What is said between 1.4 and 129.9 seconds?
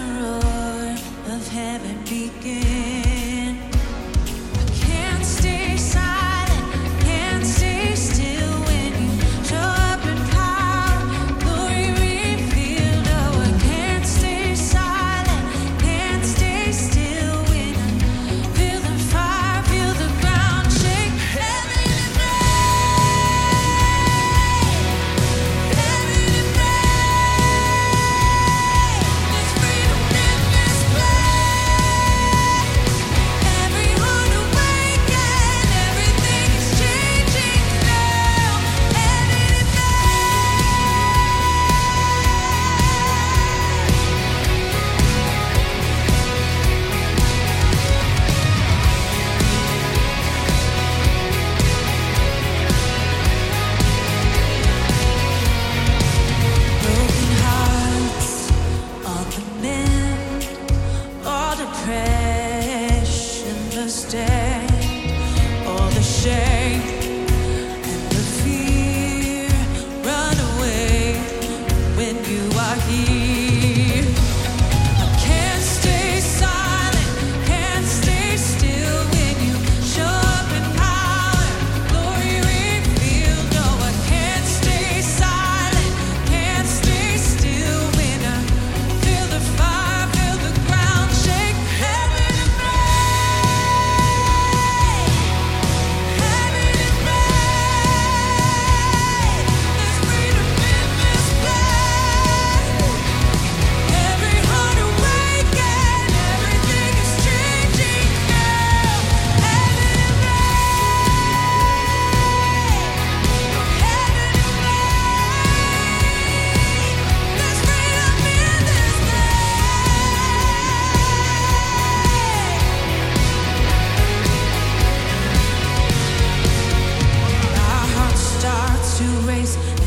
heaven begins. place